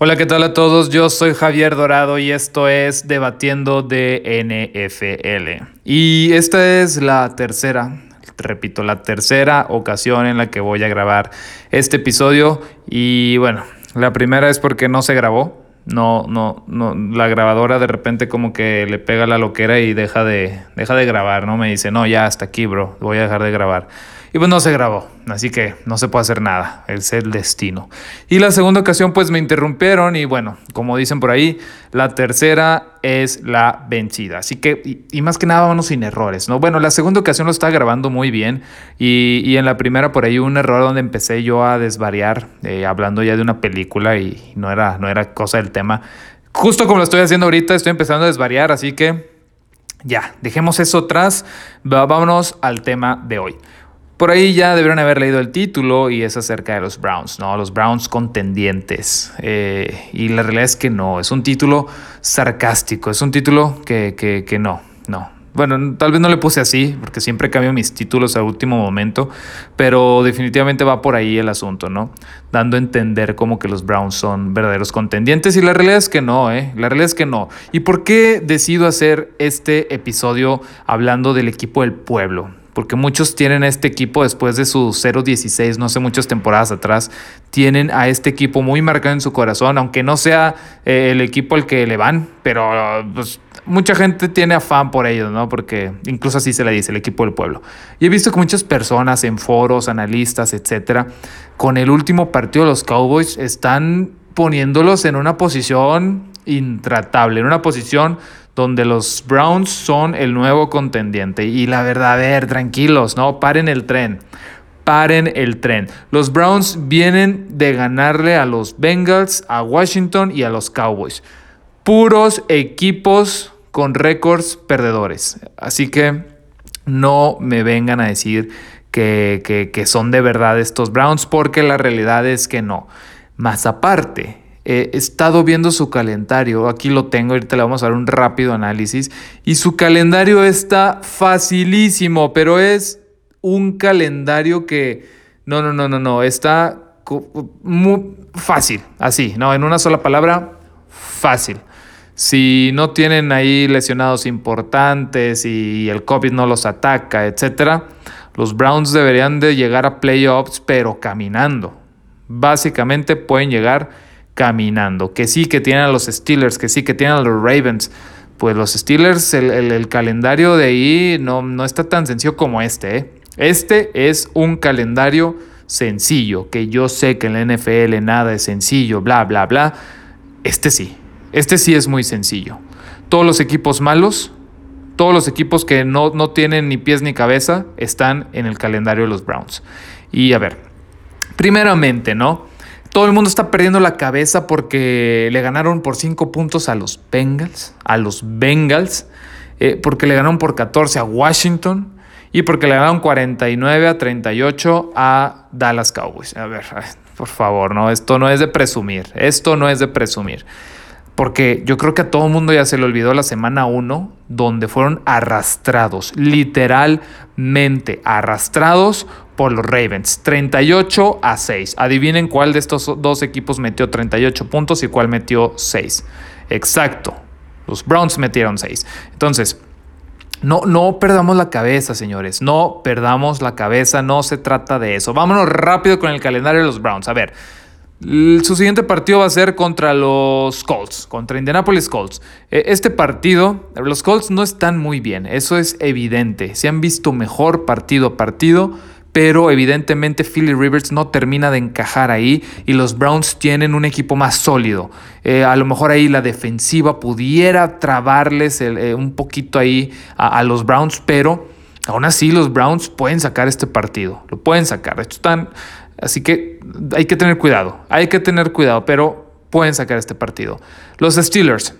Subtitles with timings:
[0.00, 0.90] Hola, ¿qué tal a todos?
[0.90, 5.66] Yo soy Javier Dorado y esto es Debatiendo de NFL.
[5.84, 8.00] Y esta es la tercera,
[8.36, 11.30] repito, la tercera ocasión en la que voy a grabar
[11.72, 12.62] este episodio.
[12.88, 13.64] Y bueno,
[13.96, 15.66] la primera es porque no se grabó.
[15.84, 20.22] No, no, no, la grabadora de repente como que le pega la loquera y deja
[20.22, 21.56] de, deja de grabar, ¿no?
[21.56, 23.88] Me dice, no, ya hasta aquí, bro, voy a dejar de grabar.
[24.32, 27.88] Y pues no se grabó, así que no se puede hacer nada, es el destino.
[28.28, 31.58] Y la segunda ocasión pues me interrumpieron y bueno, como dicen por ahí,
[31.92, 34.38] la tercera es la vencida.
[34.38, 36.60] Así que, y, más que nada vamos sin errores, ¿no?
[36.60, 38.62] Bueno, la segunda ocasión lo estaba grabando muy bien
[38.98, 42.84] y, y en la primera por ahí un error donde empecé yo a desvariar, eh,
[42.84, 46.02] hablando ya de una película y no era, no era cosa del tema.
[46.52, 49.38] Justo como lo estoy haciendo ahorita, estoy empezando a desvariar, así que
[50.04, 51.44] ya, dejemos eso atrás,
[51.82, 53.56] vámonos al tema de hoy.
[54.18, 57.56] Por ahí ya debieron haber leído el título y es acerca de los Browns, ¿no?
[57.56, 59.32] Los Browns contendientes.
[59.38, 61.86] Eh, y la realidad es que no, es un título
[62.20, 65.30] sarcástico, es un título que, que, que no, no.
[65.54, 69.28] Bueno, tal vez no le puse así, porque siempre cambio mis títulos a último momento,
[69.76, 72.10] pero definitivamente va por ahí el asunto, ¿no?
[72.50, 76.22] Dando a entender como que los Browns son verdaderos contendientes y la realidad es que
[76.22, 76.72] no, ¿eh?
[76.74, 77.50] La realidad es que no.
[77.70, 82.57] ¿Y por qué decido hacer este episodio hablando del equipo del pueblo?
[82.78, 87.10] Porque muchos tienen a este equipo después de su 0-16, no sé, muchas temporadas atrás,
[87.50, 91.56] tienen a este equipo muy marcado en su corazón, aunque no sea eh, el equipo
[91.56, 92.70] al que le van, pero
[93.12, 95.48] pues, mucha gente tiene afán por ellos, ¿no?
[95.48, 97.62] Porque incluso así se le dice, el equipo del pueblo.
[97.98, 101.08] Y he visto que muchas personas en foros, analistas, etcétera,
[101.56, 107.60] con el último partido de los Cowboys están poniéndolos en una posición intratable, en una
[107.60, 108.18] posición
[108.58, 111.44] donde los Browns son el nuevo contendiente.
[111.46, 113.38] Y la verdad, a ver, tranquilos, ¿no?
[113.38, 114.18] Paren el tren.
[114.82, 115.86] Paren el tren.
[116.10, 121.22] Los Browns vienen de ganarle a los Bengals, a Washington y a los Cowboys.
[121.84, 125.38] Puros equipos con récords perdedores.
[125.56, 126.24] Así que
[126.84, 128.50] no me vengan a decir
[128.90, 132.88] que, que, que son de verdad estos Browns, porque la realidad es que no.
[133.36, 137.94] Más aparte, he estado viendo su calendario, aquí lo tengo, ahorita le vamos a dar
[137.94, 139.10] un rápido análisis,
[139.42, 143.00] y su calendario está facilísimo, pero es
[143.40, 145.08] un calendario que,
[145.46, 146.82] no, no, no, no, no, está
[147.62, 150.58] muy fácil, así, no, en una sola palabra,
[150.90, 151.56] fácil.
[152.14, 157.84] Si no tienen ahí lesionados importantes y el COVID no los ataca, etcétera,
[158.34, 161.80] los Browns deberían de llegar a playoffs, pero caminando.
[162.26, 164.07] Básicamente pueden llegar
[164.38, 165.12] caminando.
[165.12, 167.90] Que sí que tienen a los Steelers, que sí que tienen a los Ravens.
[168.36, 172.96] Pues los Steelers, el, calendario de ahí no, no, está tan sencillo como este.
[172.96, 173.10] ¿eh?
[173.36, 179.00] Este es un calendario sencillo, que yo sé que en la NFL nada es sencillo,
[179.00, 179.74] bla, bla, bla.
[180.44, 180.96] Este sí,
[181.32, 182.58] este sí es muy sencillo.
[183.08, 184.30] Todos los equipos malos,
[184.94, 189.02] todos los equipos que no, no tienen ni pies ni cabeza, están en el calendario
[189.02, 189.64] de los Browns.
[190.12, 190.58] Y a ver,
[191.34, 192.46] primeramente, ¿no?
[192.90, 197.00] Todo el mundo está perdiendo la cabeza porque le ganaron por 5 puntos a los
[197.10, 199.06] Bengals, a los Bengals,
[199.60, 201.92] eh, porque le ganaron por 14 a Washington
[202.32, 206.36] y porque le ganaron 49 a 38 a Dallas Cowboys.
[206.36, 206.64] A ver,
[207.16, 210.44] por favor, no, esto no es de presumir, esto no es de presumir.
[211.18, 214.12] Porque yo creo que a todo el mundo ya se le olvidó la semana 1,
[214.28, 220.20] donde fueron arrastrados, literalmente arrastrados por los Ravens.
[220.22, 221.74] 38 a 6.
[221.76, 226.04] Adivinen cuál de estos dos equipos metió 38 puntos y cuál metió 6.
[226.50, 227.16] Exacto.
[227.66, 228.86] Los Browns metieron 6.
[229.10, 229.60] Entonces,
[230.40, 232.42] no, no perdamos la cabeza, señores.
[232.42, 234.02] No perdamos la cabeza.
[234.02, 235.14] No se trata de eso.
[235.14, 237.08] Vámonos rápido con el calendario de los Browns.
[237.08, 237.32] A ver.
[238.00, 242.22] Su siguiente partido va a ser contra los Colts, contra Indianapolis Colts.
[242.50, 246.54] E, este partido, los Colts no están muy bien, eso es evidente.
[246.54, 248.78] Se han visto mejor partido a partido
[249.12, 254.14] pero evidentemente Philly Rivers no termina de encajar ahí y los Browns tienen un equipo
[254.14, 254.90] más sólido.
[255.24, 260.64] Eh, a lo mejor ahí la defensiva pudiera trabarles eh, un poquito ahí a, los
[260.64, 261.48] Browns, pero
[261.86, 264.96] aún así los Browns pueden sacar este partido, lo pueden sacar.
[264.96, 265.48] De hecho, están,
[266.00, 266.60] así que
[266.94, 270.60] hay que tener cuidado, hay que tener cuidado, pero pueden sacar este partido.
[270.98, 271.74] Los Steelers.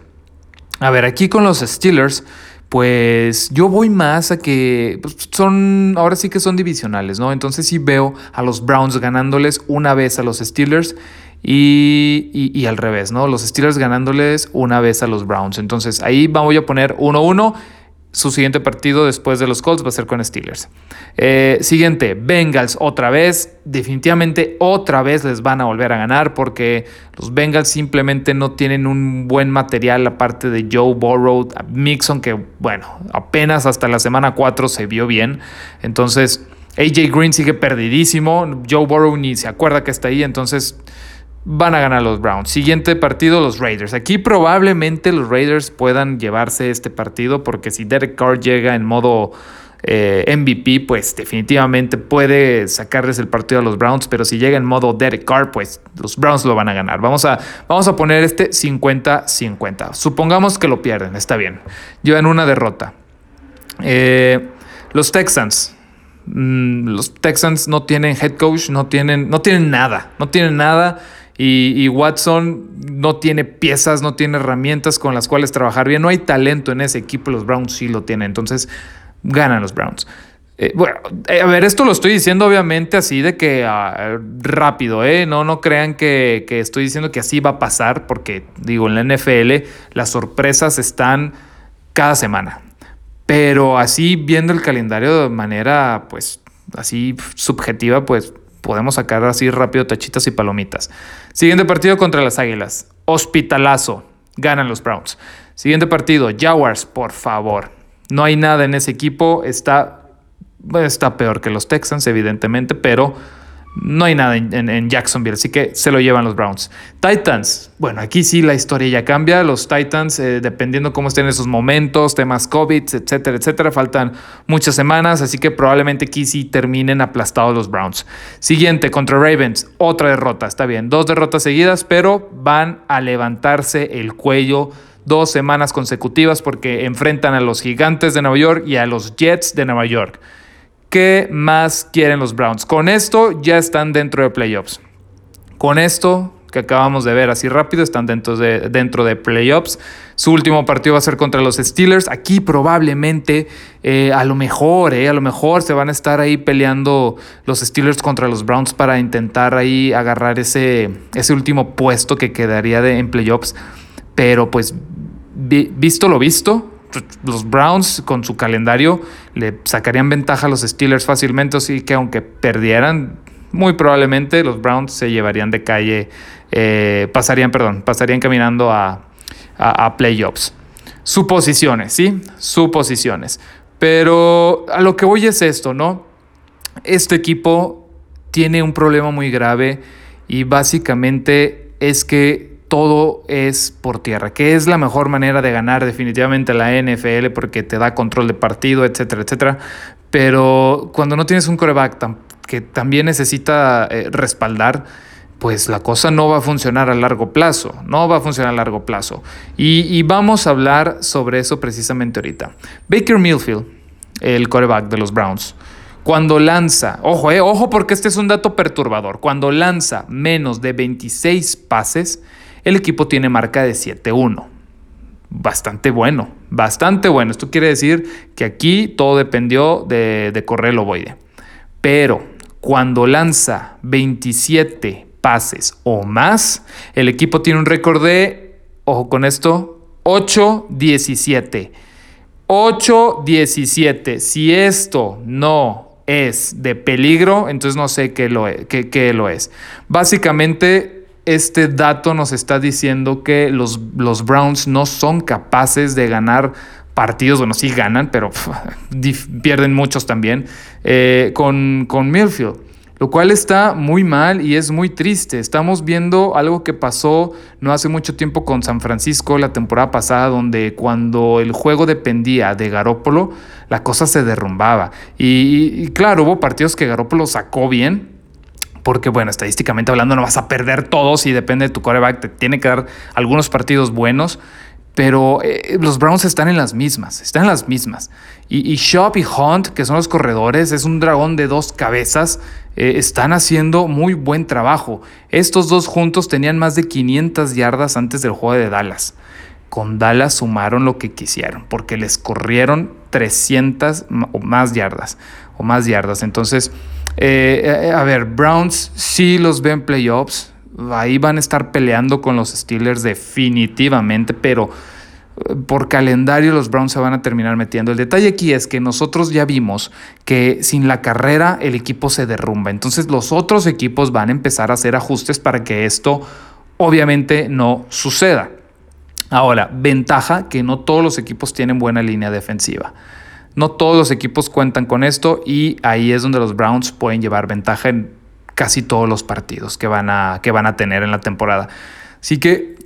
[0.80, 2.24] A ver, aquí con los Steelers
[2.68, 7.32] pues yo voy más a que pues, son, ahora sí que son divisionales, ¿no?
[7.32, 10.94] Entonces sí veo a los Browns ganándoles una vez a los Steelers
[11.42, 13.26] y, y, al revés, ¿no?
[13.26, 15.58] Los Steelers ganándoles una vez a los Browns.
[15.58, 17.54] Entonces ahí voy a poner 1-1
[18.12, 20.68] su siguiente partido después de los Colts va a ser con Steelers.
[21.16, 23.58] Eh, siguiente, Bengals otra vez.
[23.64, 26.86] Definitivamente otra vez les van a volver a ganar porque
[27.18, 32.86] los Bengals simplemente no tienen un buen material aparte de Joe Burrow, Mixon que bueno,
[33.12, 35.40] apenas hasta la semana 4 se vio bien.
[35.82, 36.46] Entonces
[36.78, 38.62] AJ Green sigue perdidísimo.
[38.68, 40.22] Joe Burrow ni se acuerda que está ahí.
[40.22, 40.78] Entonces
[41.50, 42.50] van a ganar los Browns.
[42.50, 43.94] Siguiente partido, los Raiders.
[43.94, 49.32] Aquí probablemente los Raiders puedan llevarse este partido porque si Derek Carr llega en modo
[49.82, 54.66] eh, MVP, pues definitivamente puede sacarles el partido a los Browns, pero si llega en
[54.66, 57.00] modo Derek Carr, pues los Browns lo van a ganar.
[57.00, 59.94] Vamos a, vamos a poner este 50-50.
[59.94, 61.60] Supongamos que lo pierden, está bien.
[62.02, 62.92] Llevan una derrota.
[63.82, 64.50] Eh,
[64.92, 65.74] los Texans.
[66.26, 70.98] Mm, los Texans no tienen head coach, no tienen, no tienen nada, no tienen nada.
[71.40, 76.02] Y, Watson no tiene piezas, no tiene herramientas con las cuales trabajar bien.
[76.02, 78.26] No hay talento en ese equipo, los Browns sí lo tienen.
[78.26, 78.68] Entonces,
[79.22, 80.08] ganan los Browns.
[80.60, 80.96] Eh, bueno,
[81.28, 85.24] eh, a ver, esto lo estoy diciendo obviamente así de que ah, rápido, ¿eh?
[85.26, 88.96] No, no crean que, que, estoy diciendo que así va a pasar, porque digo, en
[88.96, 91.34] la NFL las sorpresas están
[91.92, 92.62] cada semana.
[93.26, 96.40] Pero así viendo el calendario de manera, pues,
[96.76, 100.90] así subjetiva, pues podemos sacar así rápido tachitas y palomitas.
[101.32, 102.88] Siguiente partido contra las Águilas.
[103.04, 104.04] Hospitalazo.
[104.36, 105.18] Ganan los Browns.
[105.54, 106.30] Siguiente partido.
[106.38, 107.70] Jaguars, por favor.
[108.10, 109.42] No hay nada en ese equipo.
[109.44, 110.02] Está,
[110.74, 113.14] está peor que los Texans, evidentemente, pero
[113.80, 116.70] no hay nada en, Jacksonville, así que se lo llevan los Browns.
[117.00, 119.42] Titans, bueno, aquí sí la historia ya cambia.
[119.42, 124.12] Los Titans, eh, dependiendo cómo estén esos momentos, temas COVID, etcétera, etcétera, faltan
[124.46, 128.06] muchas semanas, así que probablemente aquí sí terminen aplastados los Browns.
[128.40, 134.14] Siguiente, contra Ravens, otra derrota, está bien, dos derrotas seguidas, pero van a levantarse el
[134.14, 134.70] cuello
[135.04, 139.54] dos semanas consecutivas porque enfrentan a los Gigantes de Nueva York y a los Jets
[139.54, 140.20] de Nueva York.
[140.90, 142.64] ¿Qué más quieren los Browns?
[142.64, 144.80] Con esto ya están dentro de playoffs.
[145.58, 149.78] Con esto que acabamos de ver así rápido, están dentro de, dentro de playoffs.
[150.14, 152.08] Su último partido va a ser contra los Steelers.
[152.08, 153.48] Aquí probablemente,
[153.82, 157.60] eh, a lo mejor, eh, a lo mejor se van a estar ahí peleando los
[157.60, 162.98] Steelers contra los Browns para intentar ahí agarrar ese, ese último puesto que quedaría de,
[162.98, 163.54] en playoffs.
[164.14, 164.74] Pero pues,
[165.34, 166.77] visto lo visto,
[167.24, 169.00] los Browns con su calendario
[169.34, 173.18] le sacarían ventaja a los Steelers fácilmente, así que aunque perdieran,
[173.52, 176.08] muy probablemente los Browns se llevarían de calle,
[176.50, 179.06] eh, pasarían, perdón, pasarían caminando a,
[179.56, 180.54] a, playoffs.
[181.02, 182.20] Suposiciones, ¿sí?
[182.38, 183.40] Suposiciones.
[183.78, 186.06] Pero a lo que voy es esto, ¿no?
[186.84, 187.88] Este equipo
[188.30, 189.80] tiene un problema muy grave
[190.26, 195.84] y básicamente es que todo es por tierra, que es la mejor manera de ganar
[195.84, 199.58] definitivamente la NFL porque te da control de partido, etcétera, etcétera.
[200.10, 201.98] Pero cuando no tienes un coreback
[202.46, 204.84] que también necesita eh, respaldar,
[205.38, 208.56] pues la cosa no va a funcionar a largo plazo, no va a funcionar a
[208.56, 209.22] largo plazo.
[209.56, 212.52] Y, vamos a hablar sobre eso precisamente ahorita.
[212.88, 213.64] Baker Milfield,
[214.20, 215.54] el coreback de los Browns,
[216.02, 220.72] cuando lanza, ojo, eh, ojo porque este es un dato perturbador, cuando lanza menos de
[220.72, 222.22] 26 pases,
[222.64, 224.46] el equipo tiene marca de 7-1.
[225.30, 227.30] Bastante bueno, bastante bueno.
[227.30, 231.16] Esto quiere decir que aquí todo dependió de, de correr el ovoide.
[231.80, 232.24] Pero
[232.60, 236.64] cuando lanza 27 pases o más,
[236.94, 241.70] el equipo tiene un récord de, ojo con esto, 8-17.
[242.46, 244.18] 8-17.
[244.18, 248.66] Si esto no es de peligro, entonces no sé qué lo es.
[248.66, 249.50] Qué, qué lo es.
[249.88, 250.97] Básicamente
[251.34, 256.52] este dato nos está diciendo que los, los Browns no son capaces de ganar
[256.94, 258.30] partidos, bueno, sí ganan, pero
[259.42, 260.46] pierden muchos también,
[260.82, 262.56] eh, con, con Milfield,
[262.98, 265.38] lo cual está muy mal y es muy triste.
[265.38, 270.28] Estamos viendo algo que pasó no hace mucho tiempo con San Francisco la temporada pasada,
[270.28, 273.30] donde cuando el juego dependía de Garópolo,
[273.68, 274.90] la cosa se derrumbaba.
[275.16, 278.17] Y, claro, hubo partidos que Garópolo sacó bien,
[278.82, 282.28] porque bueno, estadísticamente hablando no vas a perder todos y depende de tu coreback, te
[282.28, 284.38] tiene que dar algunos partidos buenos,
[284.98, 288.10] pero eh, los Browns están en las mismas, están en las mismas.
[288.48, 292.40] Y, Shop y Hunt, que son los corredores, es un dragón de dos cabezas,
[292.74, 295.00] eh, están haciendo muy buen trabajo.
[295.28, 299.14] Estos dos juntos tenían más de 500 yardas antes del juego de Dallas.
[299.68, 305.16] Con Dallas sumaron lo que quisieron, porque les corrieron 300 o más yardas,
[305.58, 306.24] o más yardas.
[306.24, 306.72] Entonces,
[307.20, 310.52] eh, eh, a ver, Browns sí los ven playoffs.
[310.90, 314.70] Ahí van a estar peleando con los Steelers definitivamente, pero
[315.66, 317.90] por calendario los Browns se van a terminar metiendo.
[317.90, 319.90] El detalle aquí es que nosotros ya vimos
[320.24, 322.70] que sin la carrera el equipo se derrumba.
[322.70, 326.22] Entonces los otros equipos van a empezar a hacer ajustes para que esto
[326.76, 328.50] obviamente no suceda.
[329.30, 332.94] Ahora, ventaja que no todos los equipos tienen buena línea defensiva.
[333.58, 337.48] No todos los equipos cuentan con esto y ahí es donde los Browns pueden llevar
[337.48, 338.12] ventaja en
[338.54, 341.68] casi todos los partidos que van a, que van a tener en la temporada.
[342.20, 342.76] Así que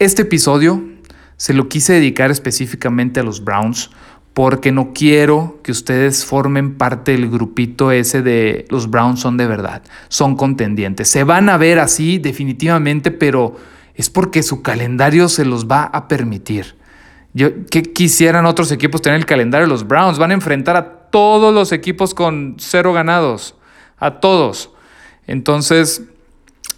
[0.00, 0.82] este episodio
[1.36, 3.92] se lo quise dedicar específicamente a los Browns
[4.32, 9.46] porque no quiero que ustedes formen parte del grupito ese de los Browns son de
[9.46, 11.08] verdad, son contendientes.
[11.08, 13.54] Se van a ver así definitivamente, pero
[13.94, 16.74] es porque su calendario se los va a permitir.
[17.34, 19.66] Yo, ¿Qué quisieran otros equipos tener el calendario?
[19.66, 23.56] Los Browns van a enfrentar a todos los equipos con cero ganados,
[23.98, 24.70] a todos.
[25.26, 26.02] Entonces,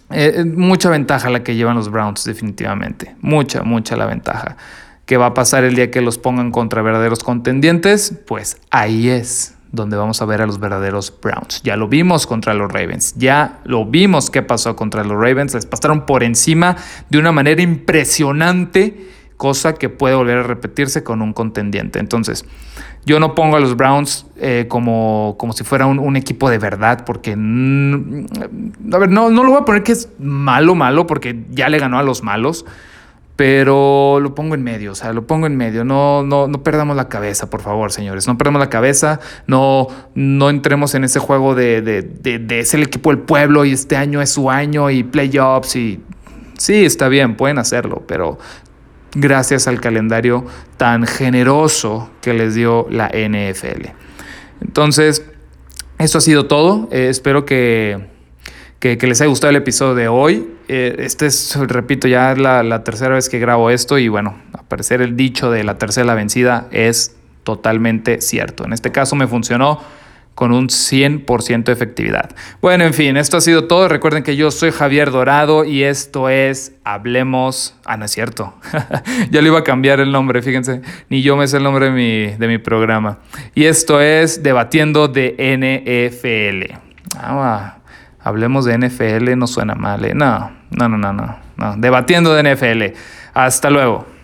[0.09, 3.15] eh, mucha ventaja la que llevan los Browns, definitivamente.
[3.21, 4.57] Mucha, mucha la ventaja.
[5.05, 8.13] ¿Qué va a pasar el día que los pongan contra verdaderos contendientes?
[8.25, 11.61] Pues ahí es donde vamos a ver a los verdaderos Browns.
[11.63, 15.65] Ya lo vimos contra los Ravens, ya lo vimos qué pasó contra los Ravens, les
[15.65, 16.75] pasaron por encima
[17.09, 21.99] de una manera impresionante, cosa que puede volver a repetirse con un contendiente.
[21.99, 22.45] Entonces,
[23.05, 27.05] yo no pongo a los Browns eh, como, como si fuera un, equipo de verdad,
[27.05, 31.69] porque, a ver, no, no lo voy a poner que es malo, malo, porque ya
[31.69, 32.65] le ganó a los malos
[33.37, 35.85] pero lo pongo en medio, o sea, lo pongo en medio.
[35.85, 38.27] No, no, no perdamos la cabeza, por favor, señores.
[38.27, 42.01] No perdamos la cabeza, no, no entremos en ese juego de, de,
[42.39, 46.01] de, ser el equipo del pueblo y este año es su año y playoffs y
[46.57, 48.39] sí, está bien, pueden hacerlo, pero
[49.15, 50.45] gracias al calendario
[50.77, 53.89] tan generoso que les dio la NFL.
[54.61, 55.25] Entonces,
[55.97, 56.89] eso ha sido todo.
[56.91, 58.17] Eh, espero que
[58.79, 60.47] que, les haya gustado el episodio de hoy.
[60.67, 64.63] Eh, este es, repito, ya la, la, tercera vez que grabo esto y bueno, a
[64.63, 68.65] parecer el dicho de la tercera vencida es totalmente cierto.
[68.65, 69.79] En este caso me funcionó
[70.37, 72.29] con un 100% de efectividad.
[72.61, 73.87] Bueno, en fin, esto ha sido todo.
[73.87, 77.75] Recuerden que yo soy Javier Dorado y esto es Hablemos...
[77.85, 78.53] Ah, no es cierto.
[79.31, 80.83] ya le iba a cambiar el nombre, fíjense.
[81.09, 83.17] Ni yo me sé el nombre de mi, de mi programa.
[83.55, 86.77] Y esto es Debatiendo de NFL.
[87.17, 87.79] Ah,
[88.19, 90.05] hablemos de NFL, no suena mal.
[90.05, 90.13] ¿eh?
[90.13, 91.75] No, no, no, no, no, no.
[91.77, 92.95] Debatiendo de NFL.
[93.33, 94.16] Hasta luego.